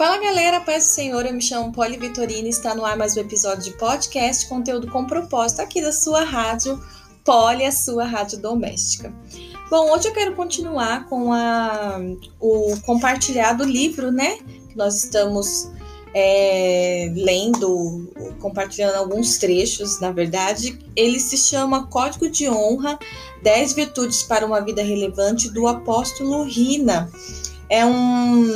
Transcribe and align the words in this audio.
Fala 0.00 0.16
galera, 0.16 0.62
paz 0.62 0.84
do 0.84 0.86
Senhor, 0.86 1.26
eu 1.26 1.34
me 1.34 1.42
chamo 1.42 1.72
Poli 1.72 1.98
Vitorina 1.98 2.46
e 2.46 2.50
está 2.50 2.74
no 2.74 2.86
ar 2.86 2.96
mais 2.96 3.18
um 3.18 3.20
episódio 3.20 3.64
de 3.64 3.76
podcast, 3.76 4.48
conteúdo 4.48 4.90
com 4.90 5.04
propósito 5.04 5.60
aqui 5.60 5.82
da 5.82 5.92
sua 5.92 6.24
rádio 6.24 6.82
Poli, 7.22 7.66
a 7.66 7.70
sua 7.70 8.06
rádio 8.06 8.38
doméstica. 8.38 9.12
Bom, 9.68 9.92
hoje 9.92 10.08
eu 10.08 10.14
quero 10.14 10.34
continuar 10.34 11.06
com 11.06 11.34
a, 11.34 12.00
o 12.40 12.80
compartilhado 12.80 13.62
livro, 13.62 14.10
né? 14.10 14.38
Que 14.70 14.74
nós 14.74 15.04
estamos 15.04 15.70
é, 16.14 17.12
lendo, 17.14 18.10
compartilhando 18.40 18.94
alguns 18.94 19.36
trechos, 19.36 20.00
na 20.00 20.12
verdade. 20.12 20.78
Ele 20.96 21.20
se 21.20 21.36
chama 21.36 21.88
Código 21.88 22.30
de 22.30 22.48
Honra: 22.48 22.98
10 23.42 23.74
Virtudes 23.74 24.22
para 24.22 24.46
uma 24.46 24.62
Vida 24.62 24.82
Relevante, 24.82 25.50
do 25.50 25.66
apóstolo 25.66 26.44
Rina. 26.44 27.12
É 27.68 27.84
um 27.84 28.54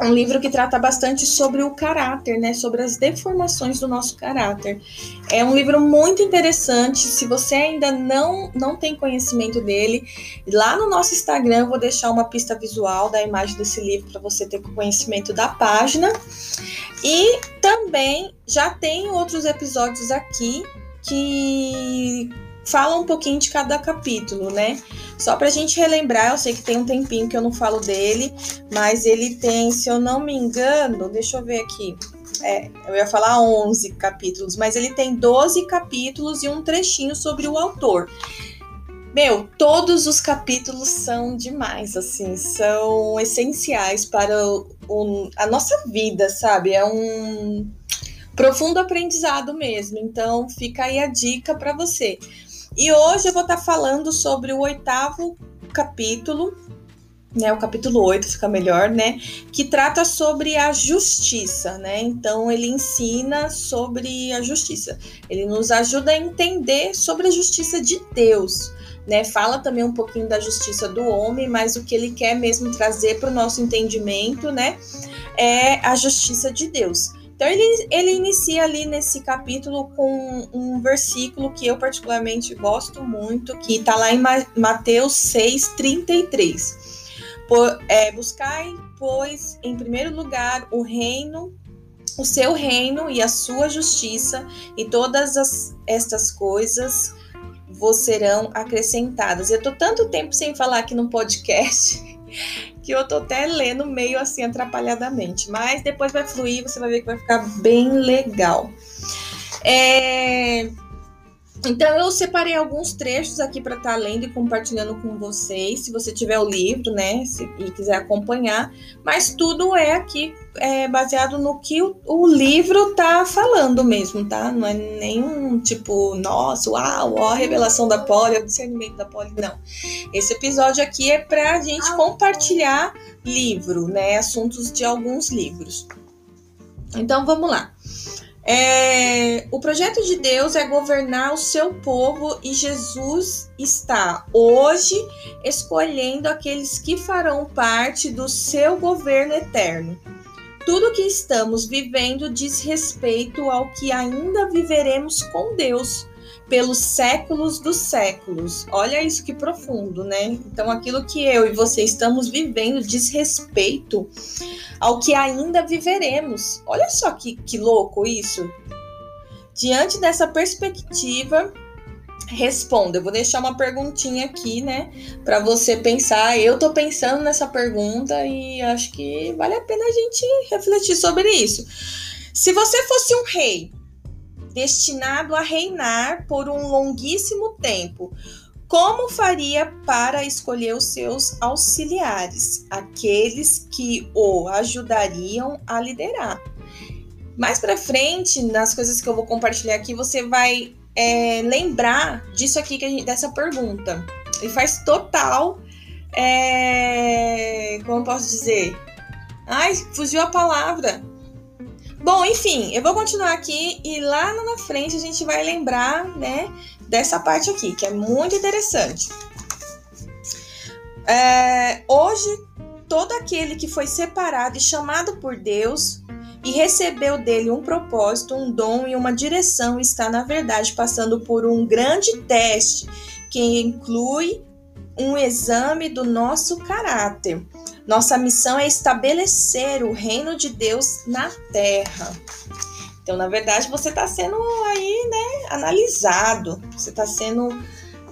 um 0.00 0.12
livro 0.12 0.40
que 0.40 0.48
trata 0.48 0.78
bastante 0.78 1.26
sobre 1.26 1.62
o 1.62 1.70
caráter, 1.72 2.38
né? 2.38 2.54
Sobre 2.54 2.82
as 2.82 2.96
deformações 2.96 3.80
do 3.80 3.88
nosso 3.88 4.16
caráter. 4.16 4.80
É 5.30 5.44
um 5.44 5.54
livro 5.54 5.80
muito 5.80 6.22
interessante. 6.22 6.98
Se 6.98 7.26
você 7.26 7.54
ainda 7.54 7.90
não, 7.90 8.50
não 8.54 8.76
tem 8.76 8.94
conhecimento 8.96 9.60
dele, 9.60 10.06
lá 10.46 10.76
no 10.76 10.88
nosso 10.88 11.14
Instagram 11.14 11.58
eu 11.58 11.68
vou 11.68 11.78
deixar 11.78 12.10
uma 12.10 12.24
pista 12.24 12.58
visual 12.58 13.10
da 13.10 13.22
imagem 13.22 13.56
desse 13.56 13.80
livro 13.80 14.10
para 14.10 14.20
você 14.20 14.46
ter 14.46 14.60
conhecimento 14.60 15.32
da 15.32 15.48
página. 15.48 16.12
E 17.02 17.38
também 17.60 18.32
já 18.46 18.70
tem 18.70 19.08
outros 19.10 19.44
episódios 19.44 20.10
aqui 20.10 20.64
que 21.02 22.30
fala 22.70 22.96
um 22.96 23.04
pouquinho 23.04 23.38
de 23.38 23.50
cada 23.50 23.78
capítulo, 23.78 24.50
né? 24.50 24.80
Só 25.18 25.36
para 25.36 25.48
a 25.48 25.50
gente 25.50 25.78
relembrar, 25.78 26.32
eu 26.32 26.38
sei 26.38 26.54
que 26.54 26.62
tem 26.62 26.76
um 26.76 26.84
tempinho 26.84 27.28
que 27.28 27.36
eu 27.36 27.42
não 27.42 27.52
falo 27.52 27.80
dele, 27.80 28.32
mas 28.72 29.06
ele 29.06 29.36
tem, 29.36 29.70
se 29.70 29.88
eu 29.88 29.98
não 29.98 30.20
me 30.20 30.34
engano, 30.34 31.08
deixa 31.08 31.38
eu 31.38 31.44
ver 31.44 31.60
aqui. 31.60 31.96
É, 32.42 32.70
eu 32.86 32.94
ia 32.94 33.06
falar 33.06 33.40
11 33.40 33.92
capítulos, 33.94 34.56
mas 34.56 34.76
ele 34.76 34.94
tem 34.94 35.16
12 35.16 35.66
capítulos 35.66 36.42
e 36.42 36.48
um 36.48 36.62
trechinho 36.62 37.16
sobre 37.16 37.48
o 37.48 37.58
autor. 37.58 38.08
Meu, 39.14 39.48
todos 39.58 40.06
os 40.06 40.20
capítulos 40.20 40.88
são 40.88 41.36
demais, 41.36 41.96
assim, 41.96 42.36
são 42.36 43.18
essenciais 43.18 44.04
para 44.04 44.46
o, 44.46 44.68
o, 44.86 45.30
a 45.36 45.46
nossa 45.46 45.74
vida, 45.88 46.28
sabe? 46.28 46.74
É 46.74 46.84
um 46.84 47.66
profundo 48.38 48.78
aprendizado 48.78 49.52
mesmo. 49.52 49.98
Então, 49.98 50.48
fica 50.48 50.84
aí 50.84 51.00
a 51.00 51.08
dica 51.08 51.56
para 51.56 51.72
você. 51.72 52.18
E 52.78 52.92
hoje 52.92 53.26
eu 53.26 53.32
vou 53.32 53.42
estar 53.42 53.56
falando 53.56 54.12
sobre 54.12 54.52
o 54.52 54.60
oitavo 54.60 55.36
capítulo, 55.72 56.56
né, 57.34 57.52
o 57.52 57.58
capítulo 57.58 58.00
8 58.04 58.28
fica 58.28 58.48
melhor, 58.48 58.88
né, 58.88 59.18
que 59.50 59.64
trata 59.64 60.04
sobre 60.04 60.56
a 60.56 60.72
justiça, 60.72 61.76
né? 61.78 62.00
Então 62.00 62.48
ele 62.52 62.68
ensina 62.68 63.50
sobre 63.50 64.32
a 64.32 64.40
justiça. 64.42 64.96
Ele 65.28 65.44
nos 65.44 65.72
ajuda 65.72 66.12
a 66.12 66.16
entender 66.16 66.94
sobre 66.94 67.26
a 67.26 67.30
justiça 67.32 67.82
de 67.82 68.00
Deus, 68.14 68.72
né? 69.08 69.24
Fala 69.24 69.58
também 69.58 69.82
um 69.82 69.92
pouquinho 69.92 70.28
da 70.28 70.38
justiça 70.38 70.88
do 70.88 71.02
homem, 71.02 71.48
mas 71.48 71.74
o 71.74 71.82
que 71.82 71.96
ele 71.96 72.12
quer 72.12 72.36
mesmo 72.36 72.70
trazer 72.70 73.18
para 73.18 73.28
o 73.28 73.34
nosso 73.34 73.60
entendimento, 73.60 74.52
né, 74.52 74.78
é 75.36 75.84
a 75.84 75.96
justiça 75.96 76.52
de 76.52 76.68
Deus. 76.68 77.17
Então 77.38 77.46
ele, 77.46 77.86
ele 77.92 78.14
inicia 78.14 78.64
ali 78.64 78.84
nesse 78.84 79.20
capítulo 79.20 79.90
com 79.90 80.48
um 80.52 80.80
versículo 80.80 81.52
que 81.52 81.68
eu 81.68 81.78
particularmente 81.78 82.52
gosto 82.56 83.00
muito, 83.04 83.56
que 83.60 83.76
está 83.76 83.94
lá 83.94 84.12
em 84.12 84.20
Mateus 84.56 85.14
6, 85.14 85.68
33. 85.76 87.06
Por, 87.46 87.78
é, 87.88 88.10
buscai, 88.10 88.74
pois, 88.98 89.56
em 89.62 89.76
primeiro 89.76 90.12
lugar, 90.16 90.66
o 90.72 90.82
reino, 90.82 91.56
o 92.18 92.24
seu 92.24 92.54
reino 92.54 93.08
e 93.08 93.22
a 93.22 93.28
sua 93.28 93.68
justiça, 93.68 94.44
e 94.76 94.86
todas 94.86 95.36
as, 95.36 95.76
estas 95.86 96.32
coisas 96.32 97.14
vos 97.70 97.98
serão 97.98 98.50
acrescentadas. 98.52 99.48
Eu 99.48 99.62
tô 99.62 99.70
tanto 99.70 100.08
tempo 100.08 100.32
sem 100.32 100.56
falar 100.56 100.80
aqui 100.80 100.92
no 100.92 101.08
podcast 101.08 102.02
que 102.82 102.92
eu 102.92 103.06
tô 103.06 103.18
até 103.18 103.46
lendo 103.46 103.86
meio 103.86 104.18
assim 104.18 104.44
atrapalhadamente, 104.44 105.50
mas 105.50 105.82
depois 105.82 106.12
vai 106.12 106.26
fluir, 106.26 106.62
você 106.62 106.80
vai 106.80 106.88
ver 106.88 107.00
que 107.00 107.06
vai 107.06 107.18
ficar 107.18 107.38
bem 107.60 107.90
legal. 107.90 108.70
É... 109.64 110.70
Então 111.66 111.98
eu 111.98 112.10
separei 112.10 112.54
alguns 112.54 112.92
trechos 112.92 113.40
aqui 113.40 113.60
para 113.60 113.76
estar 113.76 113.92
tá 113.92 113.96
lendo 113.96 114.24
e 114.24 114.28
compartilhando 114.28 114.94
com 115.02 115.18
vocês, 115.18 115.80
se 115.80 115.92
você 115.92 116.12
tiver 116.12 116.38
o 116.38 116.48
livro, 116.48 116.92
né, 116.92 117.24
se, 117.24 117.44
e 117.58 117.70
quiser 117.70 117.96
acompanhar. 117.96 118.72
Mas 119.04 119.34
tudo 119.34 119.74
é 119.74 119.92
aqui 119.92 120.34
é, 120.56 120.88
baseado 120.88 121.38
no 121.38 121.58
que 121.58 121.82
o, 121.82 121.96
o, 122.06 122.26
livro 122.26 122.94
tá 122.94 123.24
falando 123.26 123.82
mesmo, 123.82 124.24
tá? 124.28 124.52
Não 124.52 124.66
é 124.66 124.74
nenhum 124.74 125.60
tipo, 125.60 126.14
nossa, 126.14 126.70
uau, 126.70 127.14
ó, 127.18 127.30
a 127.30 127.34
revelação 127.34 127.88
da 127.88 127.98
Poli, 127.98 128.36
o 128.36 128.46
discernimento 128.46 128.96
da 128.96 129.04
Poli, 129.04 129.32
não. 129.36 129.58
Esse 130.12 130.34
episódio 130.34 130.82
aqui 130.82 131.10
é 131.10 131.18
para 131.18 131.56
a 131.56 131.60
gente 131.60 131.94
compartilhar 131.96 132.92
livro, 133.24 133.88
né, 133.88 134.16
assuntos 134.16 134.70
de 134.70 134.84
alguns 134.84 135.30
livros. 135.30 135.86
Então 136.96 137.26
vamos 137.26 137.50
lá. 137.50 137.72
É, 138.50 139.46
o 139.50 139.60
projeto 139.60 140.02
de 140.02 140.16
Deus 140.16 140.56
é 140.56 140.66
governar 140.66 141.34
o 141.34 141.36
seu 141.36 141.74
povo 141.74 142.40
e 142.42 142.54
Jesus 142.54 143.50
está 143.58 144.24
hoje 144.32 144.94
escolhendo 145.44 146.30
aqueles 146.30 146.78
que 146.78 146.96
farão 146.96 147.44
parte 147.44 148.08
do 148.08 148.26
seu 148.26 148.78
governo 148.78 149.34
eterno. 149.34 150.00
Tudo 150.64 150.94
que 150.94 151.02
estamos 151.02 151.66
vivendo 151.66 152.30
diz 152.30 152.62
respeito 152.62 153.50
ao 153.50 153.70
que 153.74 153.92
ainda 153.92 154.48
viveremos 154.48 155.22
com 155.24 155.54
Deus 155.54 156.06
pelos 156.48 156.78
séculos 156.78 157.58
dos 157.58 157.76
séculos. 157.76 158.66
Olha 158.72 159.02
isso 159.02 159.24
que 159.24 159.34
profundo, 159.34 160.04
né? 160.04 160.24
Então, 160.24 160.70
aquilo 160.70 161.04
que 161.04 161.24
eu 161.24 161.46
e 161.46 161.52
você 161.52 161.82
estamos 161.82 162.28
vivendo 162.28 162.82
diz 162.82 163.10
respeito 163.10 164.08
ao 164.80 164.98
que 164.98 165.14
ainda 165.14 165.66
viveremos. 165.66 166.62
Olha 166.66 166.88
só 166.88 167.10
que, 167.12 167.36
que 167.36 167.58
louco 167.58 168.06
isso. 168.06 168.50
Diante 169.54 169.98
dessa 169.98 170.26
perspectiva, 170.26 171.52
responda. 172.28 172.98
Eu 172.98 173.02
vou 173.02 173.12
deixar 173.12 173.40
uma 173.40 173.56
perguntinha 173.56 174.26
aqui, 174.26 174.60
né, 174.60 174.90
para 175.24 175.40
você 175.40 175.76
pensar. 175.76 176.38
Eu 176.38 176.58
tô 176.58 176.72
pensando 176.72 177.22
nessa 177.22 177.46
pergunta 177.46 178.24
e 178.24 178.60
acho 178.62 178.92
que 178.92 179.34
vale 179.36 179.54
a 179.54 179.60
pena 179.60 179.84
a 179.84 179.92
gente 179.92 180.26
refletir 180.50 180.96
sobre 180.96 181.28
isso. 181.28 181.66
Se 182.32 182.52
você 182.52 182.82
fosse 182.86 183.14
um 183.16 183.24
rei, 183.24 183.72
destinado 184.52 185.34
a 185.34 185.40
reinar 185.40 186.26
por 186.26 186.48
um 186.48 186.66
longuíssimo 186.66 187.50
tempo. 187.60 188.12
Como 188.66 189.08
faria 189.08 189.66
para 189.86 190.24
escolher 190.24 190.74
os 190.74 190.84
seus 190.84 191.40
auxiliares, 191.40 192.66
aqueles 192.70 193.66
que 193.70 194.10
o 194.14 194.46
ajudariam 194.48 195.58
a 195.66 195.80
liderar? 195.80 196.38
Mais 197.36 197.58
para 197.58 197.76
frente, 197.76 198.42
nas 198.42 198.74
coisas 198.74 199.00
que 199.00 199.08
eu 199.08 199.14
vou 199.14 199.24
compartilhar 199.24 199.76
aqui, 199.76 199.94
você 199.94 200.26
vai 200.26 200.74
é, 200.94 201.40
lembrar 201.42 202.26
disso 202.32 202.58
aqui, 202.58 202.78
gente, 202.78 203.04
dessa 203.04 203.30
pergunta. 203.30 204.04
E 204.42 204.48
faz 204.50 204.84
total. 204.84 205.58
É, 206.14 207.80
como 207.86 208.04
posso 208.04 208.28
dizer? 208.28 208.76
Ai, 209.46 209.74
fugiu 209.94 210.20
a 210.20 210.26
palavra 210.26 211.07
Bom, 212.00 212.24
enfim, 212.24 212.72
eu 212.74 212.82
vou 212.82 212.94
continuar 212.94 213.32
aqui 213.32 213.80
e 213.84 214.00
lá 214.00 214.32
na 214.32 214.58
frente 214.58 214.96
a 214.96 215.00
gente 215.00 215.24
vai 215.24 215.42
lembrar, 215.44 216.04
né, 216.16 216.50
dessa 216.82 217.18
parte 217.18 217.50
aqui, 217.50 217.74
que 217.74 217.84
é 217.84 217.90
muito 217.90 218.36
interessante. 218.36 219.08
É, 221.06 221.82
hoje, 221.88 222.28
todo 222.88 223.12
aquele 223.12 223.56
que 223.56 223.66
foi 223.66 223.86
separado 223.86 224.56
e 224.56 224.60
chamado 224.60 225.16
por 225.16 225.36
Deus 225.36 226.02
e 226.44 226.52
recebeu 226.52 227.18
dele 227.18 227.50
um 227.50 227.62
propósito, 227.62 228.34
um 228.34 228.52
dom 228.52 228.86
e 228.86 228.94
uma 228.94 229.12
direção 229.12 229.80
está, 229.80 230.08
na 230.08 230.22
verdade, 230.22 230.72
passando 230.74 231.20
por 231.20 231.44
um 231.44 231.66
grande 231.66 232.16
teste 232.22 232.88
que 233.30 233.60
inclui 233.60 234.42
um 234.98 235.16
exame 235.16 235.88
do 235.88 236.04
nosso 236.04 236.58
caráter. 236.58 237.42
Nossa 237.86 238.18
missão 238.18 238.58
é 238.58 238.66
estabelecer 238.66 239.82
o 239.82 239.92
reino 239.92 240.36
de 240.36 240.50
Deus 240.50 241.02
na 241.06 241.30
terra. 241.52 242.12
Então, 243.02 243.16
na 243.16 243.28
verdade, 243.28 243.70
você 243.70 243.88
está 243.88 244.06
sendo 244.06 244.36
aí, 244.66 245.08
né, 245.10 245.48
analisado. 245.50 246.62
Você 246.72 246.90
está 246.90 247.06
sendo, 247.06 247.48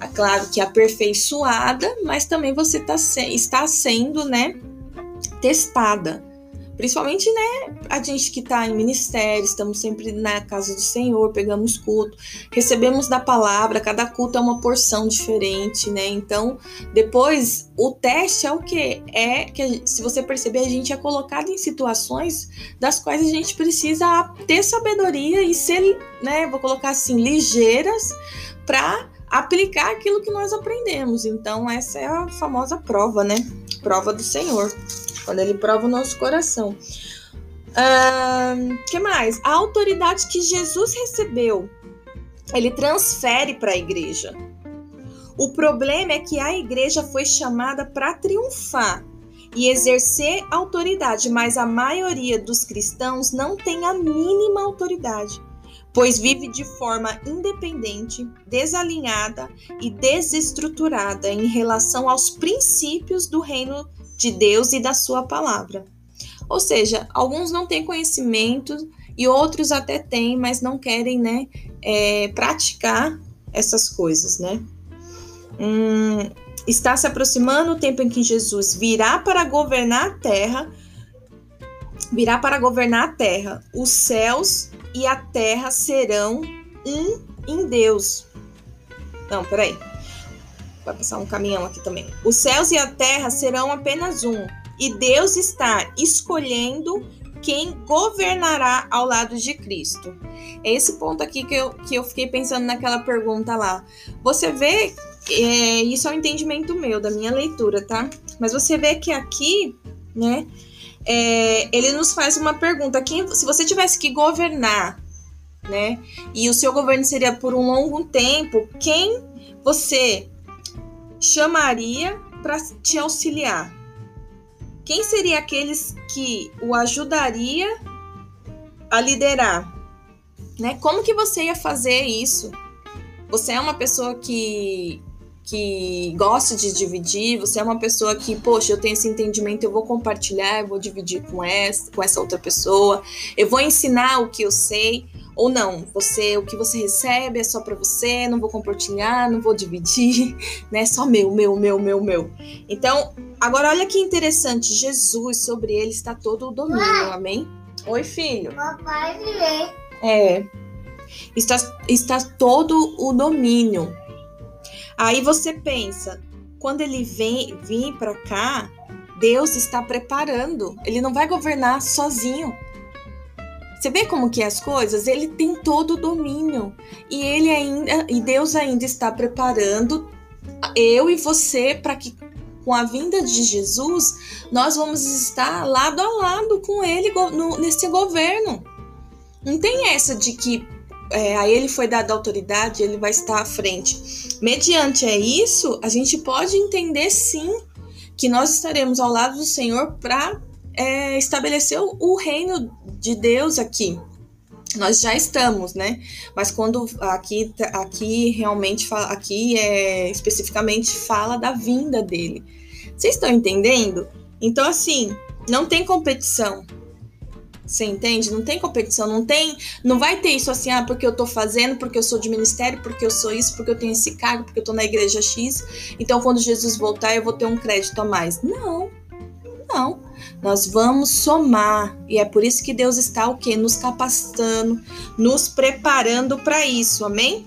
é 0.01 0.07
claro 0.09 0.49
que 0.49 0.61
aperfeiçoada, 0.61 1.95
mas 2.05 2.25
também 2.25 2.55
você 2.55 2.81
tá 2.81 2.97
se, 2.97 3.21
está 3.35 3.67
sendo, 3.67 4.25
né, 4.25 4.59
testada 5.41 6.26
Principalmente, 6.77 7.33
né, 7.33 7.79
a 7.89 8.03
gente 8.03 8.31
que 8.31 8.41
está 8.41 8.67
em 8.67 8.75
ministério, 8.75 9.45
estamos 9.45 9.79
sempre 9.81 10.13
na 10.13 10.41
casa 10.43 10.75
do 10.75 10.81
Senhor, 10.81 11.33
pegamos 11.33 11.79
culto, 11.79 12.17
recebemos 12.53 13.09
da 13.09 13.19
palavra, 13.19 13.81
cada 13.81 14.07
culto 14.07 14.37
é 14.37 14.41
uma 14.41 14.61
porção 14.61 15.09
diferente, 15.09 15.91
né? 15.91 16.07
Então, 16.07 16.59
depois, 16.93 17.71
o 17.77 17.93
teste 17.93 18.47
é 18.47 18.53
o 18.53 18.59
que? 18.59 19.03
É 19.13 19.45
que, 19.45 19.83
se 19.87 20.03
você 20.03 20.23
perceber, 20.23 20.61
a 20.61 20.69
gente 20.69 20.93
é 20.93 20.97
colocado 20.97 21.49
em 21.49 21.57
situações 21.57 22.49
das 22.79 22.99
quais 22.99 23.23
a 23.23 23.31
gente 23.31 23.55
precisa 23.55 24.35
ter 24.47 24.63
sabedoria 24.63 25.43
e 25.43 25.55
ser, 25.55 25.99
né, 26.23 26.47
vou 26.47 26.61
colocar 26.61 26.91
assim, 26.91 27.21
ligeiras 27.21 28.11
para 28.67 29.09
aplicar 29.29 29.91
aquilo 29.93 30.21
que 30.21 30.31
nós 30.31 30.53
aprendemos. 30.53 31.25
Então, 31.25 31.69
essa 31.71 31.99
é 31.99 32.07
a 32.07 32.29
famosa 32.29 32.77
prova, 32.77 33.25
né? 33.25 33.37
Prova 33.83 34.13
do 34.13 34.23
Senhor 34.23 34.73
quando 35.27 35.41
ele 35.41 35.55
prova 35.55 35.85
o 35.85 35.91
nosso 35.91 36.19
coração. 36.19 36.75
Uh, 37.77 38.79
que 38.89 38.99
mais? 38.99 39.39
A 39.45 39.53
autoridade 39.53 40.29
que 40.29 40.41
Jesus 40.41 40.95
recebeu, 40.95 41.69
ele 42.55 42.71
transfere 42.71 43.55
para 43.55 43.73
a 43.73 43.77
igreja. 43.77 44.35
O 45.37 45.51
problema 45.51 46.13
é 46.13 46.21
que 46.21 46.41
a 46.41 46.57
igreja 46.57 47.03
foi 47.03 47.27
chamada 47.27 47.85
para 47.85 48.15
triunfar 48.15 49.05
e 49.55 49.69
exercer 49.69 50.43
autoridade, 50.51 51.29
mas 51.29 51.59
a 51.59 51.67
maioria 51.67 52.39
dos 52.39 52.65
cristãos 52.65 53.33
não 53.33 53.57
tem 53.57 53.85
a 53.85 53.93
mínima 53.93 54.63
autoridade, 54.63 55.39
pois 55.93 56.19
vive 56.19 56.49
de 56.49 56.65
forma 56.65 57.21
independente, 57.27 58.27
desalinhada 58.47 59.51
e 59.81 59.91
desestruturada 59.91 61.29
em 61.29 61.47
relação 61.47 62.09
aos 62.09 62.31
princípios 62.31 63.27
do 63.27 63.41
reino 63.41 63.87
de 64.17 64.31
Deus 64.31 64.73
e 64.73 64.81
da 64.81 64.95
sua 64.95 65.23
palavra. 65.23 65.85
Ou 66.49 66.61
seja, 66.61 67.09
alguns 67.13 67.51
não 67.51 67.67
têm 67.67 67.85
conhecimento 67.85 68.77
e 69.17 69.27
outros 69.27 69.73
até 69.73 69.99
têm, 69.99 70.37
mas 70.37 70.61
não 70.61 70.79
querem, 70.79 71.19
né, 71.19 71.47
é, 71.83 72.29
praticar 72.29 73.19
essas 73.53 73.89
coisas, 73.89 74.39
né? 74.39 74.63
Hum, 75.59 76.31
está 76.67 76.97
se 76.97 77.07
aproximando 77.07 77.73
o 77.73 77.79
tempo 77.79 78.03
em 78.03 78.09
que 78.09 78.23
Jesus 78.23 78.75
virá 78.75 79.19
para 79.19 79.45
governar 79.45 80.07
a 80.07 80.15
terra, 80.19 80.71
virá 82.13 82.39
para 82.39 82.59
governar 82.59 83.09
a 83.09 83.13
terra. 83.13 83.65
Os 83.75 83.89
céus 83.89 84.71
e 84.95 85.07
a 85.07 85.17
terra 85.17 85.71
serão 85.71 86.43
um 86.87 87.21
em 87.49 87.67
Deus. 87.67 88.27
Não, 89.31 89.45
peraí. 89.45 89.77
Vai 90.87 90.95
passar 90.95 91.19
um 91.19 91.27
caminhão 91.27 91.67
aqui 91.67 91.83
também. 91.83 92.07
Os 92.25 92.37
céus 92.37 92.71
e 92.71 92.79
a 92.79 92.87
terra 92.87 93.29
serão 93.29 93.73
apenas 93.73 94.23
um, 94.23 94.47
e 94.79 94.95
Deus 94.95 95.37
está 95.37 95.93
escolhendo 95.99 97.05
quem 97.43 97.73
governará 97.87 98.87
ao 98.91 99.05
lado 99.05 99.37
de 99.37 99.55
Cristo. 99.55 100.17
É 100.65 100.73
esse 100.73 100.95
ponto 100.95 101.23
aqui 101.23 101.45
que 101.45 101.55
eu, 101.55 101.71
que 101.71 101.95
eu 101.97 102.05
fiquei 102.05 102.27
pensando 102.29 102.65
naquela 102.65 103.01
pergunta 103.01 103.57
lá. 103.57 103.85
Você 104.23 104.53
vê, 104.53 104.95
é, 105.31 105.83
isso 105.83 106.09
é 106.09 106.13
um 106.13 106.15
entendimento 106.15 106.75
meu, 106.75 107.01
da 107.01 107.11
minha 107.11 107.33
leitura, 107.33 107.85
tá? 107.85 108.09
Mas 108.39 108.53
você 108.53 108.79
vê 108.79 108.97
que 108.97 109.13
aqui, 109.13 109.77
né, 110.15 110.47
é, 111.05 111.69
ele 111.77 111.93
nos 111.93 112.13
faz 112.13 112.37
uma 112.37 112.55
pergunta: 112.55 113.03
quem, 113.03 113.27
se 113.35 113.45
você 113.45 113.65
tivesse 113.65 113.99
que 113.99 114.11
governar, 114.11 115.01
né, 115.69 115.99
e 116.35 116.49
o 116.49 116.55
seu 116.55 116.73
governo 116.73 117.05
seria 117.05 117.33
por 117.33 117.55
um 117.55 117.67
longo 117.67 118.05
tempo, 118.05 118.69
quem 118.79 119.23
você 119.65 120.29
chamaria 121.27 122.19
para 122.43 122.57
te 122.83 122.99
auxiliar? 122.99 123.75
Quem 124.85 125.03
seria 125.03 125.39
aqueles 125.39 125.97
que 126.15 126.53
o 126.63 126.75
ajudaria 126.75 127.67
a 128.91 129.01
liderar? 129.01 129.75
Né? 130.59 130.79
Como 130.81 131.03
que 131.03 131.13
você 131.13 131.45
ia 131.45 131.57
fazer 131.57 132.03
isso? 132.03 132.53
Você 133.29 133.53
é 133.53 133.61
uma 133.61 133.75
pessoa 133.75 134.15
que 134.15 135.03
que 135.47 136.13
gosta 136.17 136.57
de 136.57 136.73
dividir, 136.73 137.39
você 137.39 137.61
é 137.61 137.63
uma 137.63 137.79
pessoa 137.79 138.17
que, 138.17 138.35
poxa, 138.35 138.73
eu 138.73 138.81
tenho 138.81 138.95
esse 138.95 139.09
entendimento, 139.09 139.63
eu 139.63 139.71
vou 139.71 139.85
compartilhar, 139.85 140.61
eu 140.61 140.67
vou 140.67 140.77
dividir 140.77 141.23
com 141.23 141.43
essa, 141.43 141.89
com 141.93 142.03
essa 142.03 142.21
outra 142.21 142.37
pessoa, 142.37 143.01
eu 143.37 143.49
vou 143.49 143.61
ensinar 143.61 144.19
o 144.19 144.29
que 144.29 144.43
eu 144.43 144.51
sei. 144.51 145.07
Ou 145.37 145.51
não, 145.51 145.85
você 145.93 146.39
o 146.39 146.47
que 146.47 146.57
você 146.57 146.79
recebe 146.79 147.39
é 147.39 147.45
só 147.45 147.61
para 147.61 147.75
você, 147.75 148.27
não 148.27 148.41
vou 148.41 148.49
compartilhar, 148.49 149.31
não 149.31 149.41
vou 149.41 149.55
dividir, 149.55 150.35
né? 150.73 150.85
Só 150.85 151.07
meu, 151.07 151.31
meu, 151.31 151.55
meu, 151.55 151.79
meu, 151.79 152.03
meu. 152.03 152.31
Então, 152.69 153.13
agora 153.39 153.69
olha 153.69 153.87
que 153.87 153.99
interessante, 153.99 154.73
Jesus 154.73 155.45
sobre 155.45 155.75
ele 155.75 155.91
está 155.91 156.15
todo 156.15 156.49
o 156.49 156.51
domínio, 156.51 157.13
amém? 157.13 157.47
Oi, 157.87 158.03
filho. 158.03 158.53
Papai. 158.53 159.21
É. 160.03 160.45
Está, 161.37 161.57
está 161.87 162.19
todo 162.19 162.97
o 162.99 163.13
domínio. 163.13 163.95
Aí 164.99 165.21
você 165.21 165.53
pensa, 165.53 166.21
quando 166.59 166.81
ele 166.81 167.05
vem 167.05 167.57
vir 167.63 167.93
para 167.99 168.15
cá, 168.23 168.71
Deus 169.21 169.57
está 169.57 169.83
preparando. 169.83 170.77
Ele 170.85 171.01
não 171.01 171.13
vai 171.13 171.27
governar 171.27 171.83
sozinho. 171.83 172.55
Você 173.79 173.91
vê 173.91 174.07
como 174.07 174.31
que 174.31 174.43
é 174.43 174.47
as 174.47 174.59
coisas? 174.59 175.07
Ele 175.07 175.29
tem 175.29 175.55
todo 175.63 175.95
o 175.95 175.97
domínio 175.97 176.75
e 177.11 177.23
ele 177.23 177.51
ainda 177.51 178.07
e 178.09 178.21
Deus 178.21 178.57
ainda 178.57 178.85
está 178.85 179.13
preparando 179.13 180.11
eu 180.75 181.11
e 181.11 181.17
você 181.17 181.75
para 181.75 181.95
que 181.95 182.17
com 182.65 182.75
a 182.75 182.85
vinda 182.85 183.23
de 183.23 183.43
Jesus 183.45 184.47
nós 184.51 184.77
vamos 184.77 185.05
estar 185.05 185.65
lado 185.65 186.01
a 186.01 186.09
lado 186.09 186.61
com 186.61 186.83
ele 186.83 187.13
no, 187.13 187.59
nesse 187.59 187.87
governo. 187.89 188.65
Não 189.45 189.59
tem 189.59 189.91
essa 189.91 190.15
de 190.17 190.33
que 190.33 190.67
é, 191.13 191.37
a 191.37 191.49
ele 191.49 191.69
foi 191.69 191.87
dada 191.87 192.13
autoridade, 192.13 192.83
ele 192.83 192.97
vai 192.97 193.11
estar 193.11 193.41
à 193.41 193.45
frente. 193.45 194.26
Mediante 194.41 195.05
é 195.05 195.19
isso, 195.19 195.81
a 195.83 195.89
gente 195.89 196.19
pode 196.19 196.57
entender 196.57 197.11
sim 197.11 197.61
que 198.17 198.29
nós 198.29 198.55
estaremos 198.55 198.99
ao 199.01 199.11
lado 199.11 199.37
do 199.37 199.45
Senhor 199.45 199.95
para 200.01 200.41
é, 200.75 201.19
estabelecer 201.19 201.79
o 201.81 202.17
reino 202.17 202.71
de 202.99 203.15
Deus 203.15 203.59
aqui. 203.59 203.99
Nós 204.77 205.01
já 205.01 205.15
estamos, 205.15 205.75
né? 205.75 206.01
Mas 206.35 206.51
quando 206.51 206.89
aqui, 207.01 207.53
aqui 207.73 208.31
realmente 208.31 208.87
fala, 208.87 209.07
aqui 209.07 209.59
é 209.59 210.11
especificamente 210.11 210.91
fala 210.91 211.37
da 211.37 211.53
vinda 211.53 212.03
dele. 212.03 212.45
Vocês 212.97 213.15
estão 213.15 213.31
entendendo? 213.31 214.07
Então, 214.41 214.67
assim, 214.69 215.17
não 215.49 215.67
tem 215.67 215.85
competição. 215.85 216.65
Você 217.67 217.85
entende? 217.85 218.31
Não 218.31 218.43
tem 218.43 218.59
competição, 218.59 219.07
não 219.07 219.25
tem, 219.25 219.57
não 219.83 219.99
vai 219.99 220.21
ter 220.21 220.31
isso 220.31 220.51
assim, 220.51 220.71
ah, 220.71 220.85
porque 220.85 221.07
eu 221.07 221.15
tô 221.15 221.27
fazendo, 221.27 221.77
porque 221.77 221.99
eu 221.99 222.03
sou 222.03 222.19
de 222.19 222.29
ministério, 222.29 222.81
porque 222.83 223.05
eu 223.05 223.11
sou 223.11 223.33
isso, 223.33 223.57
porque 223.57 223.71
eu 223.71 223.79
tenho 223.79 223.93
esse 223.93 224.15
cargo, 224.15 224.45
porque 224.45 224.61
eu 224.61 224.65
tô 224.65 224.73
na 224.73 224.85
igreja 224.85 225.21
X. 225.21 225.65
Então, 225.99 226.21
quando 226.21 226.39
Jesus 226.39 226.77
voltar, 226.77 227.17
eu 227.17 227.25
vou 227.25 227.33
ter 227.33 227.47
um 227.47 227.57
crédito 227.57 228.01
a 228.01 228.05
mais. 228.05 228.41
Não. 228.43 228.89
Não. 229.69 229.99
Nós 230.41 230.67
vamos 230.67 231.11
somar. 231.11 231.97
E 232.09 232.19
é 232.19 232.25
por 232.25 232.45
isso 232.45 232.63
que 232.63 232.73
Deus 232.73 232.97
está 232.97 233.29
o 233.29 233.37
quê? 233.37 233.57
Nos 233.57 233.77
capacitando, 233.77 234.81
nos 235.19 235.49
preparando 235.49 236.39
para 236.39 236.65
isso. 236.65 237.05
Amém? 237.05 237.47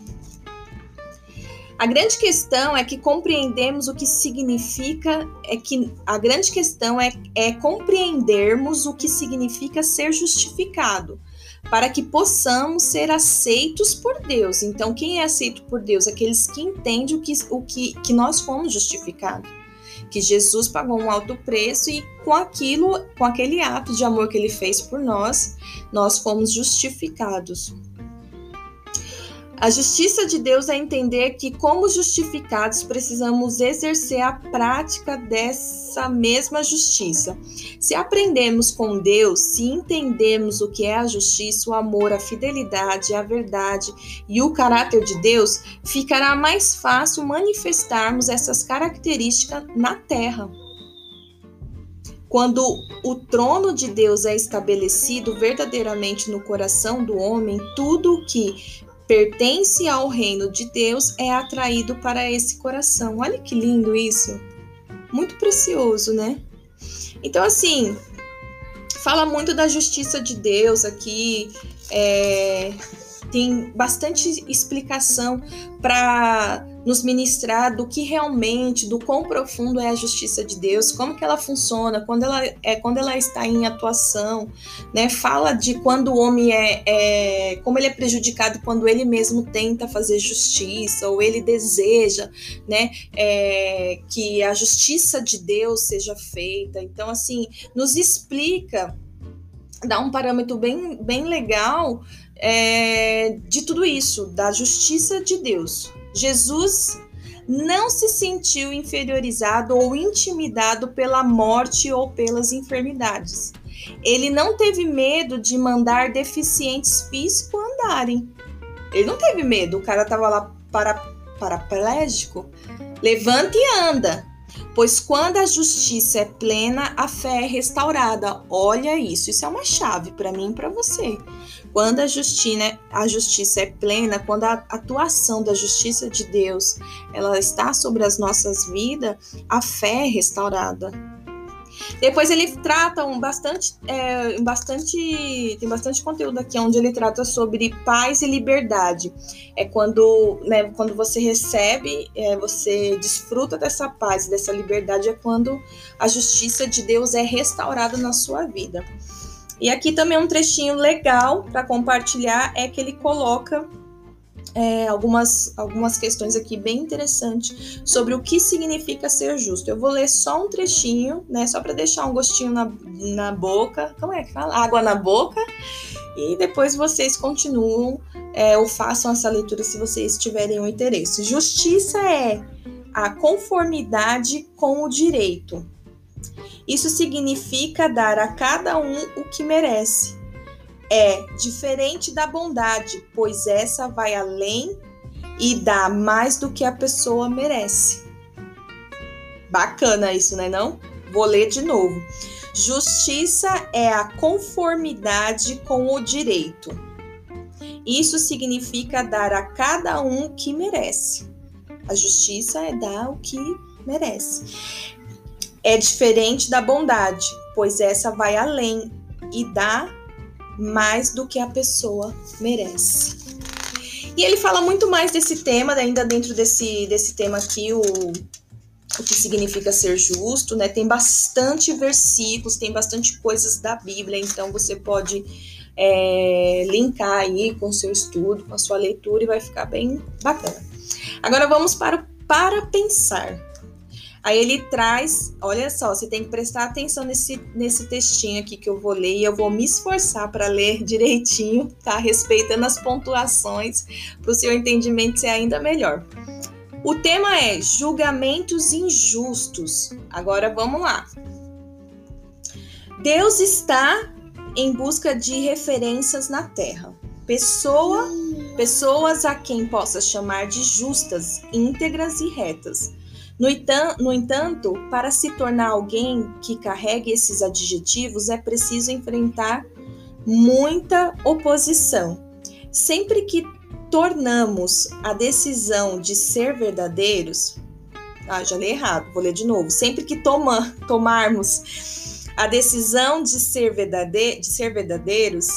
A 1.79 1.86
grande 1.86 2.17
questão 2.17 2.75
é 2.75 2.83
que 2.83 2.98
compreendemos 2.98 3.88
o 3.88 3.95
que 3.95 4.05
significa, 4.05 5.25
é 5.45 5.55
que 5.55 5.89
a 6.05 6.17
grande 6.17 6.51
questão 6.51 7.00
é, 7.00 7.13
é 7.33 7.53
compreendermos 7.53 8.86
o 8.86 8.93
que 8.93 9.07
significa 9.07 9.81
ser 9.81 10.12
justificado, 10.12 11.17
para 11.69 11.88
que 11.89 12.03
possamos 12.03 12.83
ser 12.83 13.09
aceitos 13.09 13.95
por 13.95 14.19
Deus. 14.19 14.62
Então, 14.62 14.93
quem 14.93 15.21
é 15.21 15.24
aceito 15.24 15.62
por 15.63 15.81
Deus? 15.81 16.05
Aqueles 16.05 16.48
que 16.48 16.62
entendem 16.62 17.15
o 17.15 17.21
que, 17.21 17.31
o 17.50 17.62
que, 17.62 17.93
que 18.01 18.12
nós 18.12 18.41
fomos 18.41 18.74
justificados 18.74 19.50
que 20.09 20.21
Jesus 20.21 20.67
pagou 20.67 21.00
um 21.00 21.12
alto 21.12 21.36
preço 21.36 21.89
e 21.89 22.01
com 22.24 22.33
aquilo, 22.33 23.05
com 23.17 23.25
aquele 23.25 23.62
ato 23.62 23.95
de 23.95 24.03
amor 24.03 24.27
que 24.27 24.38
ele 24.38 24.50
fez 24.50 24.81
por 24.81 25.00
nós, 25.00 25.55
nós 25.91 26.17
fomos 26.17 26.51
justificados. 26.51 27.75
A 29.61 29.69
justiça 29.69 30.25
de 30.25 30.39
Deus 30.39 30.69
é 30.69 30.77
entender 30.77 31.31
que, 31.31 31.51
como 31.51 31.89
justificados, 31.89 32.81
precisamos 32.81 33.59
exercer 33.59 34.21
a 34.21 34.31
prática 34.31 35.17
dessa 35.17 36.07
mesma 36.07 36.63
justiça. 36.63 37.37
Se 37.77 37.93
aprendemos 37.93 38.71
com 38.71 38.99
Deus, 38.99 39.41
se 39.41 39.65
entendemos 39.65 40.61
o 40.61 40.71
que 40.71 40.85
é 40.85 40.95
a 40.95 41.07
justiça, 41.07 41.69
o 41.69 41.73
amor, 41.73 42.13
a 42.13 42.19
fidelidade, 42.19 43.13
a 43.13 43.21
verdade 43.21 43.93
e 44.29 44.41
o 44.41 44.53
caráter 44.53 45.03
de 45.03 45.21
Deus, 45.21 45.61
ficará 45.83 46.37
mais 46.37 46.75
fácil 46.75 47.25
manifestarmos 47.25 48.29
essas 48.29 48.63
características 48.63 49.65
na 49.75 49.95
terra. 49.95 50.49
Quando 52.29 52.63
o 53.03 53.15
trono 53.15 53.73
de 53.73 53.89
Deus 53.89 54.23
é 54.23 54.35
estabelecido 54.35 55.37
verdadeiramente 55.37 56.31
no 56.31 56.39
coração 56.39 57.03
do 57.03 57.17
homem, 57.17 57.59
tudo 57.75 58.13
o 58.13 58.25
que 58.25 58.87
pertence 59.09 59.87
ao 59.87 60.07
reino 60.07 60.51
de 60.51 60.65
Deus 60.65 61.15
é 61.17 61.31
atraído 61.31 61.95
para 61.95 62.31
esse 62.31 62.57
coração. 62.57 63.17
Olha 63.17 63.39
que 63.39 63.55
lindo 63.55 63.95
isso. 63.95 64.39
Muito 65.11 65.35
precioso, 65.39 66.13
né? 66.13 66.39
Então, 67.23 67.43
assim, 67.43 67.97
fala 69.03 69.25
muito 69.25 69.55
da 69.55 69.67
justiça 69.67 70.21
de 70.21 70.35
Deus 70.35 70.85
aqui, 70.85 71.51
é, 71.89 72.71
tem 73.31 73.71
bastante 73.75 74.43
explicação 74.48 75.41
para 75.81 76.65
nos 76.86 77.03
ministrar 77.03 77.75
do 77.75 77.88
que 77.88 78.03
realmente, 78.03 78.88
do 78.88 79.00
quão 79.00 79.24
profundo 79.24 79.79
é 79.79 79.89
a 79.89 79.95
justiça 79.95 80.43
de 80.43 80.57
Deus, 80.57 80.91
como 80.91 81.15
que 81.15 81.24
ela 81.24 81.38
funciona, 81.38 82.01
quando 82.01 82.24
ela 82.24 82.43
é 82.63 82.75
quando 82.77 82.98
ela 82.98 83.17
está 83.17 83.45
em 83.45 83.65
atuação, 83.65 84.50
né? 84.93 85.09
Fala 85.09 85.53
de 85.53 85.75
quando 85.75 86.09
o 86.09 86.17
homem 86.17 86.51
é, 86.51 86.83
é 86.86 87.55
como 87.57 87.77
ele 87.77 87.88
é 87.88 87.93
prejudicado 87.93 88.59
quando 88.63 88.88
ele 88.88 89.05
mesmo 89.05 89.43
tenta 89.43 89.88
fazer 89.88 90.19
justiça 90.19 91.09
ou 91.09 91.21
ele 91.21 91.41
deseja, 91.41 92.29
né? 92.67 92.91
É, 93.15 94.00
que 94.09 94.41
a 94.41 94.53
justiça 94.53 95.21
de 95.21 95.38
Deus 95.39 95.81
seja 95.81 96.15
feita. 96.15 96.81
Então, 96.81 97.09
assim, 97.09 97.48
nos 97.75 97.95
explica 97.95 98.95
dá 99.86 100.00
um 100.00 100.12
parâmetro 100.12 100.57
bem, 100.57 101.01
bem 101.01 101.24
legal 101.24 102.03
é, 102.39 103.38
de 103.48 103.63
tudo 103.63 103.86
isso, 103.86 104.27
da 104.27 104.51
justiça 104.51 105.22
de 105.24 105.38
Deus. 105.38 105.91
Jesus 106.13 107.00
não 107.48 107.89
se 107.89 108.08
sentiu 108.08 108.72
inferiorizado 108.72 109.75
ou 109.75 109.96
intimidado 109.96 110.89
pela 110.89 111.24
morte 111.24 111.91
ou 111.91 112.10
pelas 112.12 112.51
enfermidades. 112.51 113.53
Ele 114.03 114.29
não 114.29 114.55
teve 114.55 114.86
medo 114.86 115.39
de 115.39 115.58
mandar 115.58 116.12
deficientes 116.12 117.08
físicos 117.10 117.60
andarem. 117.60 118.29
Ele 118.93 119.05
não 119.05 119.17
teve 119.17 119.43
medo, 119.43 119.77
o 119.77 119.81
cara 119.81 120.03
estava 120.03 120.29
lá 120.29 120.55
para, 120.72 120.93
paraplégico. 121.39 122.50
Levanta 123.01 123.58
e 123.58 123.79
anda. 123.81 124.25
Pois 124.75 125.00
quando 125.00 125.38
a 125.38 125.46
justiça 125.46 126.19
é 126.19 126.25
plena, 126.25 126.93
a 126.96 127.08
fé 127.08 127.43
é 127.43 127.48
restaurada. 127.48 128.43
Olha 128.50 128.98
isso, 128.98 129.29
isso 129.29 129.46
é 129.46 129.48
uma 129.48 129.63
chave 129.63 130.12
para 130.12 130.31
mim 130.31 130.51
e 130.51 130.53
para 130.53 130.69
você. 130.69 131.17
Quando 131.73 131.99
a, 131.99 132.07
justina, 132.07 132.79
a 132.91 133.07
justiça 133.07 133.61
é 133.61 133.67
plena, 133.67 134.19
quando 134.19 134.43
a 134.43 134.53
atuação 134.69 135.43
da 135.43 135.53
justiça 135.53 136.09
de 136.09 136.25
Deus 136.25 136.77
ela 137.13 137.38
está 137.38 137.73
sobre 137.73 138.03
as 138.03 138.17
nossas 138.17 138.67
vidas, 138.67 139.15
a 139.47 139.61
fé 139.61 140.05
é 140.05 140.09
restaurada. 140.09 140.91
Depois 141.99 142.29
ele 142.29 142.51
trata 142.57 143.05
um 143.05 143.19
bastante, 143.19 143.75
é, 143.88 144.39
bastante, 144.41 145.57
tem 145.59 145.69
bastante 145.69 146.03
conteúdo 146.03 146.39
aqui 146.39 146.57
onde 146.59 146.77
ele 146.77 146.91
trata 146.91 147.23
sobre 147.25 147.73
paz 147.85 148.21
e 148.21 148.27
liberdade. 148.27 149.13
É 149.55 149.65
quando, 149.65 150.39
né, 150.43 150.63
quando 150.75 150.93
você 150.93 151.19
recebe, 151.19 152.09
é, 152.15 152.38
você 152.38 152.97
desfruta 152.97 153.57
dessa 153.57 153.89
paz, 153.89 154.27
dessa 154.27 154.51
liberdade, 154.51 155.09
é 155.09 155.13
quando 155.13 155.59
a 155.97 156.07
justiça 156.07 156.67
de 156.67 156.83
Deus 156.83 157.13
é 157.13 157.21
restaurada 157.21 157.97
na 157.97 158.13
sua 158.13 158.45
vida. 158.45 158.83
E 159.61 159.69
aqui 159.69 159.91
também 159.91 160.17
um 160.17 160.27
trechinho 160.27 160.75
legal 160.75 161.43
para 161.43 161.63
compartilhar 161.63 162.53
é 162.55 162.67
que 162.67 162.79
ele 162.79 162.93
coloca 162.93 163.67
é, 164.55 164.87
algumas, 164.87 165.53
algumas 165.57 165.97
questões 165.97 166.35
aqui 166.35 166.57
bem 166.57 166.79
interessantes 166.79 167.81
sobre 167.85 168.13
o 168.13 168.21
que 168.21 168.39
significa 168.39 169.09
ser 169.09 169.37
justo. 169.37 169.69
Eu 169.69 169.77
vou 169.77 169.89
ler 169.89 170.07
só 170.07 170.45
um 170.45 170.49
trechinho, 170.49 171.25
né? 171.29 171.45
Só 171.45 171.61
para 171.61 171.73
deixar 171.73 172.05
um 172.05 172.13
gostinho 172.13 172.51
na, 172.51 172.71
na 173.15 173.31
boca. 173.31 173.95
Como 173.99 174.13
é 174.13 174.23
que 174.23 174.33
fala? 174.33 174.55
Água 174.55 174.81
na 174.81 174.95
boca. 174.95 175.39
E 176.17 176.35
depois 176.35 176.75
vocês 176.75 177.15
continuam 177.15 177.99
é, 178.33 178.57
ou 178.57 178.67
façam 178.67 179.11
essa 179.11 179.29
leitura 179.29 179.63
se 179.63 179.77
vocês 179.77 180.17
tiverem 180.17 180.59
um 180.59 180.67
interesse. 180.67 181.23
Justiça 181.23 181.99
é 181.99 182.41
a 182.93 183.11
conformidade 183.11 184.47
com 184.55 184.83
o 184.83 184.89
direito 184.89 185.65
isso 186.69 186.88
significa 186.88 187.89
dar 187.89 188.19
a 188.19 188.27
cada 188.27 188.77
um 188.77 189.01
o 189.17 189.23
que 189.23 189.41
merece. 189.41 190.15
É 190.91 191.23
diferente 191.35 192.13
da 192.13 192.27
bondade, 192.27 193.03
pois 193.15 193.47
essa 193.47 193.88
vai 193.88 194.13
além 194.13 194.77
e 195.39 195.55
dá 195.55 195.89
mais 195.89 196.38
do 196.38 196.51
que 196.51 196.63
a 196.63 196.71
pessoa 196.71 197.27
merece. 197.27 198.03
Bacana 199.49 200.13
isso, 200.13 200.35
né 200.35 200.47
não? 200.47 200.79
Vou 201.11 201.25
ler 201.25 201.49
de 201.49 201.63
novo. 201.63 201.99
Justiça 202.53 203.49
é 203.73 203.91
a 203.91 204.05
conformidade 204.17 205.59
com 205.65 205.91
o 205.91 205.99
direito. 205.99 206.69
Isso 207.83 208.19
significa 208.19 209.01
dar 209.01 209.33
a 209.33 209.41
cada 209.41 210.03
um 210.03 210.25
o 210.25 210.35
que 210.35 210.53
merece. 210.53 211.27
A 211.88 211.95
justiça 211.95 212.59
é 212.59 212.75
dar 212.75 213.09
o 213.09 213.17
que 213.17 213.39
merece 213.88 214.98
é 215.69 215.77
diferente 215.77 216.49
da 216.49 216.61
bondade, 216.61 217.27
pois 217.53 217.79
essa 217.79 218.09
vai 218.09 218.35
além 218.35 218.91
e 219.31 219.45
dá 219.53 219.88
mais 220.57 221.13
do 221.13 221.27
que 221.27 221.38
a 221.38 221.45
pessoa 221.45 222.15
merece. 222.41 223.38
E 224.17 224.23
ele 224.23 224.35
fala 224.35 224.61
muito 224.61 224.89
mais 224.89 225.11
desse 225.11 225.43
tema, 225.43 225.73
ainda 225.73 226.03
dentro 226.03 226.33
desse, 226.33 226.88
desse 226.88 227.13
tema 227.13 227.38
aqui, 227.38 227.71
o, 227.71 227.81
o 227.81 229.03
que 229.03 229.13
significa 229.13 229.71
ser 229.71 229.95
justo, 229.95 230.55
né? 230.55 230.67
Tem 230.67 230.88
bastante 230.88 231.71
versículos, 231.73 232.57
tem 232.57 232.73
bastante 232.73 233.19
coisas 233.19 233.59
da 233.59 233.75
Bíblia, 233.75 234.19
então 234.19 234.51
você 234.51 234.75
pode 234.75 235.23
é, 235.77 236.65
linkar 236.67 237.19
aí 237.19 237.53
com 237.55 237.69
o 237.69 237.73
seu 237.73 237.91
estudo, 237.91 238.43
com 238.43 238.55
a 238.55 238.57
sua 238.57 238.77
leitura 238.77 239.23
e 239.23 239.27
vai 239.27 239.39
ficar 239.39 239.65
bem 239.65 240.01
bacana. 240.23 240.57
Agora 241.21 241.47
vamos 241.47 241.75
para 241.75 241.97
o 241.97 242.19
para 242.29 242.67
pensar. 242.67 243.48
Aí 244.21 244.38
ele 244.38 244.61
traz, 244.63 245.33
olha 245.41 245.69
só, 245.69 245.93
você 245.95 246.07
tem 246.07 246.23
que 246.23 246.29
prestar 246.29 246.65
atenção 246.65 247.05
nesse, 247.05 247.38
nesse 247.55 247.88
textinho 247.88 248.41
aqui 248.41 248.57
que 248.57 248.69
eu 248.69 248.79
vou 248.79 248.91
ler 248.91 249.15
e 249.15 249.23
eu 249.23 249.35
vou 249.35 249.49
me 249.49 249.63
esforçar 249.63 250.29
para 250.29 250.47
ler 250.47 250.83
direitinho, 250.83 251.69
tá? 251.83 251.97
Respeitando 251.97 252.65
as 252.65 252.77
pontuações, 252.77 253.85
para 254.21 254.31
o 254.31 254.35
seu 254.35 254.51
entendimento 254.51 255.19
ser 255.19 255.27
ainda 255.27 255.59
melhor. 255.59 256.05
O 256.83 256.95
tema 256.95 257.38
é 257.38 257.61
julgamentos 257.61 258.73
injustos. 258.73 259.91
Agora 260.09 260.53
vamos 260.53 260.81
lá. 260.81 261.05
Deus 263.01 263.39
está 263.39 264.13
em 264.55 264.73
busca 264.73 265.15
de 265.15 265.39
referências 265.39 266.27
na 266.27 266.43
terra. 266.43 266.93
Pessoa, 267.25 268.09
pessoas 268.57 269.23
a 269.23 269.35
quem 269.35 269.65
possa 269.67 270.01
chamar 270.01 270.47
de 270.47 270.63
justas, 270.63 271.41
íntegras 271.53 272.19
e 272.19 272.29
retas 272.29 272.98
no 273.39 274.12
entanto, 274.12 274.74
para 274.91 275.12
se 275.12 275.31
tornar 275.31 275.69
alguém 275.69 276.29
que 276.41 276.58
carregue 276.58 277.12
esses 277.12 277.41
adjetivos, 277.41 278.27
é 278.27 278.38
preciso 278.38 278.91
enfrentar 278.91 279.65
muita 280.25 281.15
oposição. 281.24 282.22
Sempre 282.69 283.22
que 283.22 283.43
tornamos 283.89 284.89
a 285.03 285.13
decisão 285.13 286.00
de 286.01 286.15
ser 286.15 286.58
verdadeiros, 286.58 287.58
ah, 288.27 288.43
já 288.43 288.58
li 288.58 288.67
errado, 288.67 289.12
vou 289.13 289.24
ler 289.24 289.34
de 289.34 289.46
novo. 289.46 289.72
Sempre 289.72 290.03
que 290.03 290.17
toma, 290.17 290.75
tomarmos 290.86 292.27
a 292.38 292.46
decisão 292.46 293.24
de 293.24 293.39
ser, 293.39 293.74
verdade, 293.74 294.39
de 294.39 294.46
ser 294.46 294.74
verdadeiros, 294.74 295.48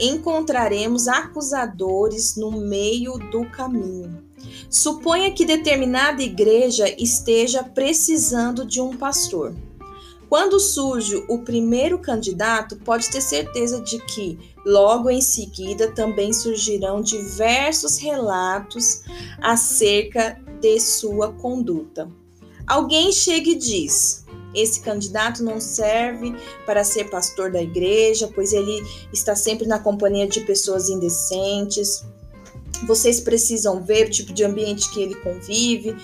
encontraremos 0.00 1.08
acusadores 1.08 2.36
no 2.36 2.52
meio 2.52 3.18
do 3.30 3.44
caminho. 3.50 4.31
Suponha 4.72 5.30
que 5.30 5.44
determinada 5.44 6.22
igreja 6.22 6.86
esteja 6.98 7.62
precisando 7.62 8.64
de 8.64 8.80
um 8.80 8.96
pastor. 8.96 9.54
Quando 10.30 10.58
surge 10.58 11.22
o 11.28 11.40
primeiro 11.40 11.98
candidato, 11.98 12.76
pode 12.76 13.10
ter 13.10 13.20
certeza 13.20 13.82
de 13.82 13.98
que 13.98 14.38
logo 14.64 15.10
em 15.10 15.20
seguida 15.20 15.92
também 15.92 16.32
surgirão 16.32 17.02
diversos 17.02 17.98
relatos 17.98 19.02
acerca 19.42 20.40
de 20.58 20.80
sua 20.80 21.34
conduta. 21.34 22.10
Alguém 22.66 23.12
chega 23.12 23.50
e 23.50 23.54
diz: 23.54 24.24
esse 24.54 24.80
candidato 24.80 25.44
não 25.44 25.60
serve 25.60 26.34
para 26.64 26.82
ser 26.82 27.10
pastor 27.10 27.52
da 27.52 27.60
igreja, 27.62 28.26
pois 28.34 28.54
ele 28.54 28.82
está 29.12 29.36
sempre 29.36 29.66
na 29.66 29.78
companhia 29.78 30.26
de 30.26 30.40
pessoas 30.40 30.88
indecentes, 30.88 32.06
vocês 32.86 33.20
precisam 33.20 33.82
ver 33.82 34.06
o 34.06 34.10
tipo 34.10 34.32
de 34.32 34.44
ambiente 34.44 34.90
que 34.90 35.02
ele 35.02 35.14
convive. 35.16 35.96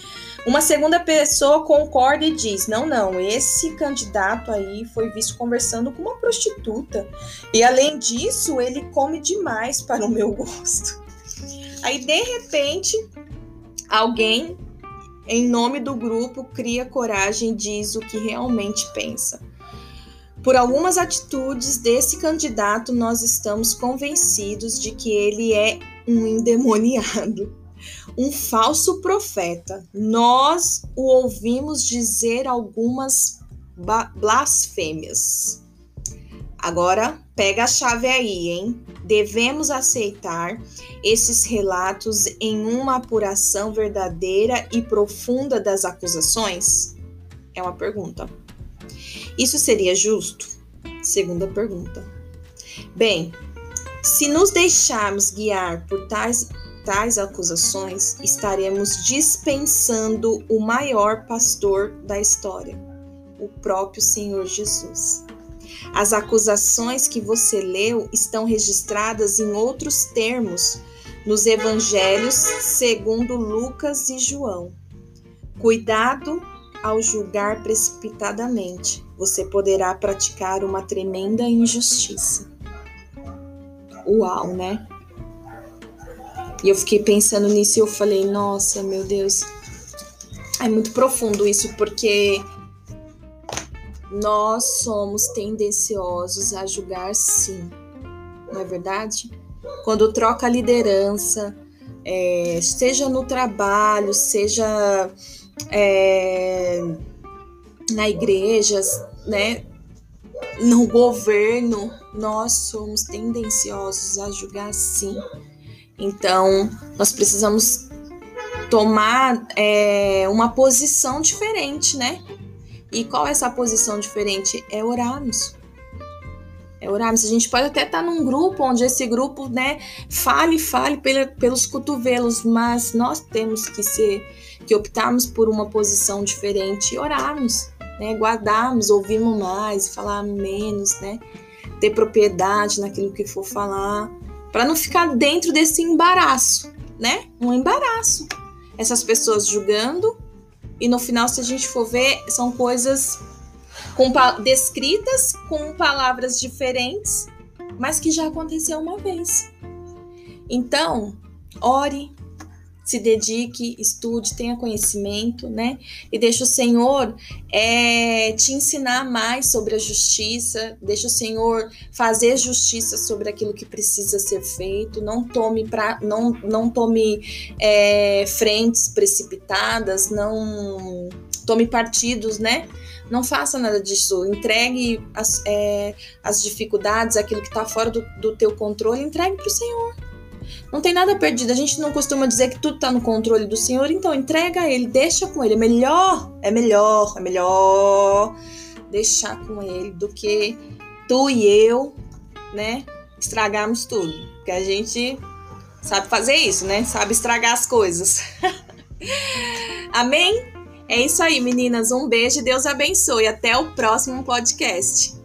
Uma 0.47 0.61
segunda 0.61 1.01
pessoa 1.01 1.65
concorda 1.65 2.25
e 2.25 2.35
diz: 2.35 2.67
não, 2.67 2.87
não, 2.87 3.21
esse 3.21 3.75
candidato 3.77 4.51
aí 4.51 4.85
foi 4.95 5.11
visto 5.11 5.37
conversando 5.37 5.93
com 5.93 6.03
uma 6.03 6.17
prostituta. 6.17 7.07
E 7.53 7.63
além 7.63 7.99
disso, 7.99 8.61
ele 8.61 8.85
come 8.91 9.21
demais 9.21 9.83
para 9.83 10.05
o 10.05 10.09
meu 10.09 10.33
gosto. 10.33 11.03
Aí, 11.83 12.05
de 12.05 12.23
repente, 12.23 12.97
alguém, 13.89 14.57
em 15.27 15.49
nome 15.49 15.81
do 15.81 15.95
grupo, 15.95 16.45
cria 16.45 16.85
coragem 16.85 17.51
e 17.51 17.55
diz 17.55 17.95
o 17.95 18.01
que 18.01 18.19
realmente 18.19 18.91
pensa. 18.93 19.41
Por 20.43 20.57
algumas 20.57 20.97
atitudes 20.97 21.79
desse 21.79 22.19
candidato, 22.19 22.93
nós 22.93 23.23
estamos 23.23 23.75
convencidos 23.75 24.81
de 24.81 24.93
que 24.93 25.11
ele 25.11 25.53
é 25.53 25.79
um 26.09 26.27
endemoniado, 26.27 27.55
um 28.17 28.33
falso 28.33 29.01
profeta. 29.03 29.87
Nós 29.93 30.83
o 30.97 31.03
ouvimos 31.03 31.85
dizer 31.85 32.47
algumas 32.47 33.41
blasfêmias. 34.17 35.63
Agora, 36.59 37.21
pega 37.37 37.65
a 37.65 37.69
chave 37.69 38.09
aí, 38.09 38.49
hein? 38.49 38.81
Devemos 39.05 39.71
aceitar 39.71 40.61
esses 41.05 41.45
relatos 41.45 42.27
em 42.41 42.67
uma 42.67 42.97
apuração 42.97 43.73
verdadeira 43.73 44.69
e 44.73 44.83
profunda 44.83 45.61
das 45.61 45.85
acusações? 45.85 46.97
É 47.55 47.63
uma 47.63 47.75
pergunta. 47.75 48.29
Isso 49.39 49.59
seria 49.59 49.95
justo? 49.95 50.49
Segunda 51.03 51.47
pergunta. 51.47 52.05
Bem, 52.97 53.33
se 54.09 54.27
nos 54.27 54.51
deixarmos 54.51 55.31
guiar 55.31 55.87
por 55.87 56.09
tais, 56.09 56.49
tais 56.83 57.19
acusações, 57.19 58.17
estaremos 58.23 59.05
dispensando 59.05 60.43
o 60.49 60.59
maior 60.61 61.27
pastor 61.27 61.93
da 62.05 62.19
história, 62.19 62.79
o 63.39 63.49
próprio 63.49 64.01
Senhor 64.01 64.47
Jesus. 64.47 65.25
As 65.95 66.15
acusações 66.15 67.07
que 67.07 67.21
você 67.21 67.61
leu 67.61 68.09
estão 68.11 68.47
registradas 68.47 69.39
em 69.39 69.53
outros 69.53 70.07
termos 70.07 70.81
nos 71.27 71.45
evangelhos 71.45 72.35
segundo 72.35 73.37
Lucas 73.37 74.09
e 74.09 74.19
João. 74.19 74.73
Cuidado 75.61 76.43
ao 76.83 77.03
julgar 77.03 77.63
precipitadamente, 77.63 79.05
você 79.19 79.45
poderá 79.45 79.95
praticar 79.95 80.65
uma 80.65 80.81
tremenda 80.81 81.43
injustiça. 81.43 82.58
Uau, 84.09 84.49
né? 84.49 84.87
E 86.65 86.69
eu 86.69 86.75
fiquei 86.75 87.03
pensando 87.03 87.49
nisso 87.49 87.79
e 87.79 87.83
eu 87.83 87.87
falei, 87.87 88.25
nossa, 88.25 88.83
meu 88.83 89.05
Deus. 89.05 89.43
É 90.61 90.69
muito 90.69 90.91
profundo 90.93 91.47
isso, 91.47 91.73
porque 91.77 92.43
nós 94.11 94.81
somos 94.81 95.29
tendenciosos 95.29 96.53
a 96.53 96.67
julgar 96.67 97.15
sim, 97.15 97.71
não 98.53 98.61
é 98.61 98.65
verdade? 98.65 99.31
Quando 99.85 100.13
troca 100.13 100.47
a 100.47 100.51
liderança, 100.51 101.55
é, 102.05 102.59
seja 102.63 103.09
no 103.09 103.25
trabalho, 103.25 104.13
seja 104.15 105.11
é, 105.71 106.83
na 107.93 108.09
igreja, 108.09 108.81
né? 109.27 109.65
No 110.61 110.87
governo, 110.89 111.93
nós 112.13 112.53
somos 112.53 113.05
tendenciosos 113.05 114.19
a 114.19 114.31
julgar 114.31 114.75
sim. 114.75 115.17
Então, 115.99 116.69
nós 116.97 117.13
precisamos 117.13 117.89
tomar 118.71 119.47
é, 119.57 120.29
uma 120.29 120.51
posição 120.51 121.21
diferente, 121.21 121.97
né? 121.97 122.23
E 122.91 123.05
qual 123.05 123.27
é 123.27 123.31
essa 123.31 123.51
posição 123.51 124.01
diferente? 124.01 124.65
É 124.71 124.83
orarmos. 124.85 125.55
É 126.81 126.91
orarmos. 126.91 127.25
A 127.25 127.29
gente 127.29 127.49
pode 127.49 127.67
até 127.67 127.85
estar 127.85 128.03
num 128.03 128.25
grupo 128.25 128.63
onde 128.63 128.85
esse 128.85 129.07
grupo, 129.07 129.49
né, 129.49 129.79
fale, 130.09 130.59
fale 130.59 131.01
pelos 131.39 131.67
cotovelos, 131.67 132.45
mas 132.45 132.95
nós 132.95 133.21
temos 133.21 133.69
que 133.69 133.83
ser, 133.83 134.25
que 134.67 134.75
optarmos 134.75 135.27
por 135.27 135.49
uma 135.49 135.67
posição 135.67 136.25
diferente 136.25 136.95
e 136.95 136.99
orarmos, 136.99 137.71
né, 137.99 138.15
guardarmos, 138.15 138.91
ouvirmos 138.91 139.39
mais, 139.39 139.95
falar 139.95 140.23
menos, 140.23 141.01
né, 141.01 141.19
ter 141.81 141.91
propriedade 141.91 142.81
naquilo 142.81 143.13
que 143.13 143.27
for 143.27 143.45
falar, 143.45 144.11
para 144.53 144.65
não 144.65 144.75
ficar 144.75 145.17
dentro 145.17 145.53
desse 145.53 145.83
embaraço, 145.83 146.73
né, 146.99 147.27
um 147.41 147.53
embaraço. 147.53 148.27
Essas 148.77 149.03
pessoas 149.03 149.47
julgando 149.47 150.17
e 150.81 150.89
no 150.89 150.99
final, 150.99 151.29
se 151.29 151.41
a 151.41 151.45
gente 151.45 151.67
for 151.67 151.85
ver, 151.85 152.23
são 152.29 152.53
coisas 152.53 153.19
com, 153.97 154.13
descritas 154.43 155.33
com 155.49 155.73
palavras 155.75 156.39
diferentes, 156.39 157.27
mas 157.79 157.99
que 157.99 158.11
já 158.11 158.29
aconteceu 158.29 158.79
uma 158.79 158.97
vez. 158.97 159.51
Então, 160.49 161.17
ore, 161.61 162.15
se 162.89 162.99
dedique, 162.99 163.77
estude, 163.79 164.35
tenha 164.35 164.57
conhecimento, 164.57 165.47
né? 165.47 165.79
E 166.11 166.19
deixa 166.19 166.45
o 166.45 166.47
Senhor 166.47 167.15
é, 167.53 168.33
te 168.33 168.55
ensinar 168.55 169.05
mais 169.05 169.45
sobre 169.49 169.75
a 169.75 169.79
justiça, 169.79 170.75
deixa 170.81 171.07
o 171.07 171.11
Senhor 171.11 171.71
fazer 171.93 172.39
justiça 172.39 172.97
sobre 172.97 173.29
aquilo 173.29 173.53
que 173.53 173.67
precisa 173.67 174.19
ser 174.19 174.41
feito. 174.41 175.03
Não 175.03 175.23
tome 175.23 175.69
pra, 175.69 175.99
não, 176.01 176.31
não 176.31 176.71
tome 176.71 177.21
é, 177.61 178.25
frentes 178.27 178.89
precipitadas, 178.89 180.09
não 180.09 181.11
tome 181.45 181.67
partidos, 181.67 182.39
né? 182.39 182.67
Não 183.11 183.23
faça 183.23 183.59
nada 183.59 183.83
disso. 183.83 184.25
Entregue 184.25 184.99
as, 185.13 185.43
é, 185.47 185.95
as 186.25 186.43
dificuldades, 186.43 187.19
aquilo 187.19 187.43
que 187.43 187.49
está 187.49 187.67
fora 187.67 187.91
do, 187.91 188.01
do 188.19 188.35
teu 188.35 188.57
controle, 188.57 189.03
entregue 189.03 189.37
para 189.37 189.47
o 189.47 189.51
Senhor 189.51 189.95
não 190.73 190.81
tem 190.81 190.93
nada 190.93 191.17
perdido. 191.17 191.51
A 191.51 191.55
gente 191.55 191.81
não 191.81 191.93
costuma 191.93 192.27
dizer 192.27 192.51
que 192.51 192.59
tudo 192.59 192.77
está 192.77 192.91
no 192.91 193.01
controle 193.01 193.47
do 193.47 193.57
Senhor, 193.57 193.91
então 193.91 194.15
entrega 194.15 194.63
a 194.63 194.71
Ele, 194.71 194.87
deixa 194.87 195.27
com 195.27 195.45
Ele. 195.45 195.55
É 195.55 195.57
melhor, 195.57 196.33
é 196.43 196.51
melhor, 196.51 197.15
é 197.17 197.21
melhor 197.21 198.37
deixar 198.91 199.39
com 199.47 199.63
Ele 199.63 199.91
do 199.91 200.09
que 200.09 200.57
tu 201.09 201.29
e 201.31 201.47
eu, 201.47 201.95
né, 202.53 202.85
estragarmos 203.19 203.85
tudo. 203.85 204.13
Porque 204.37 204.51
a 204.51 204.63
gente 204.63 205.19
sabe 205.83 206.09
fazer 206.09 206.35
isso, 206.35 206.65
né? 206.65 206.85
Sabe 206.85 207.13
estragar 207.13 207.53
as 207.53 207.67
coisas. 207.67 208.23
Amém? 209.93 210.53
É 210.89 211.01
isso 211.01 211.23
aí, 211.23 211.41
meninas. 211.41 211.93
Um 211.93 212.09
beijo, 212.09 212.43
Deus 212.43 212.65
abençoe. 212.65 213.27
Até 213.27 213.57
o 213.57 213.73
próximo 213.75 214.23
podcast. 214.23 215.18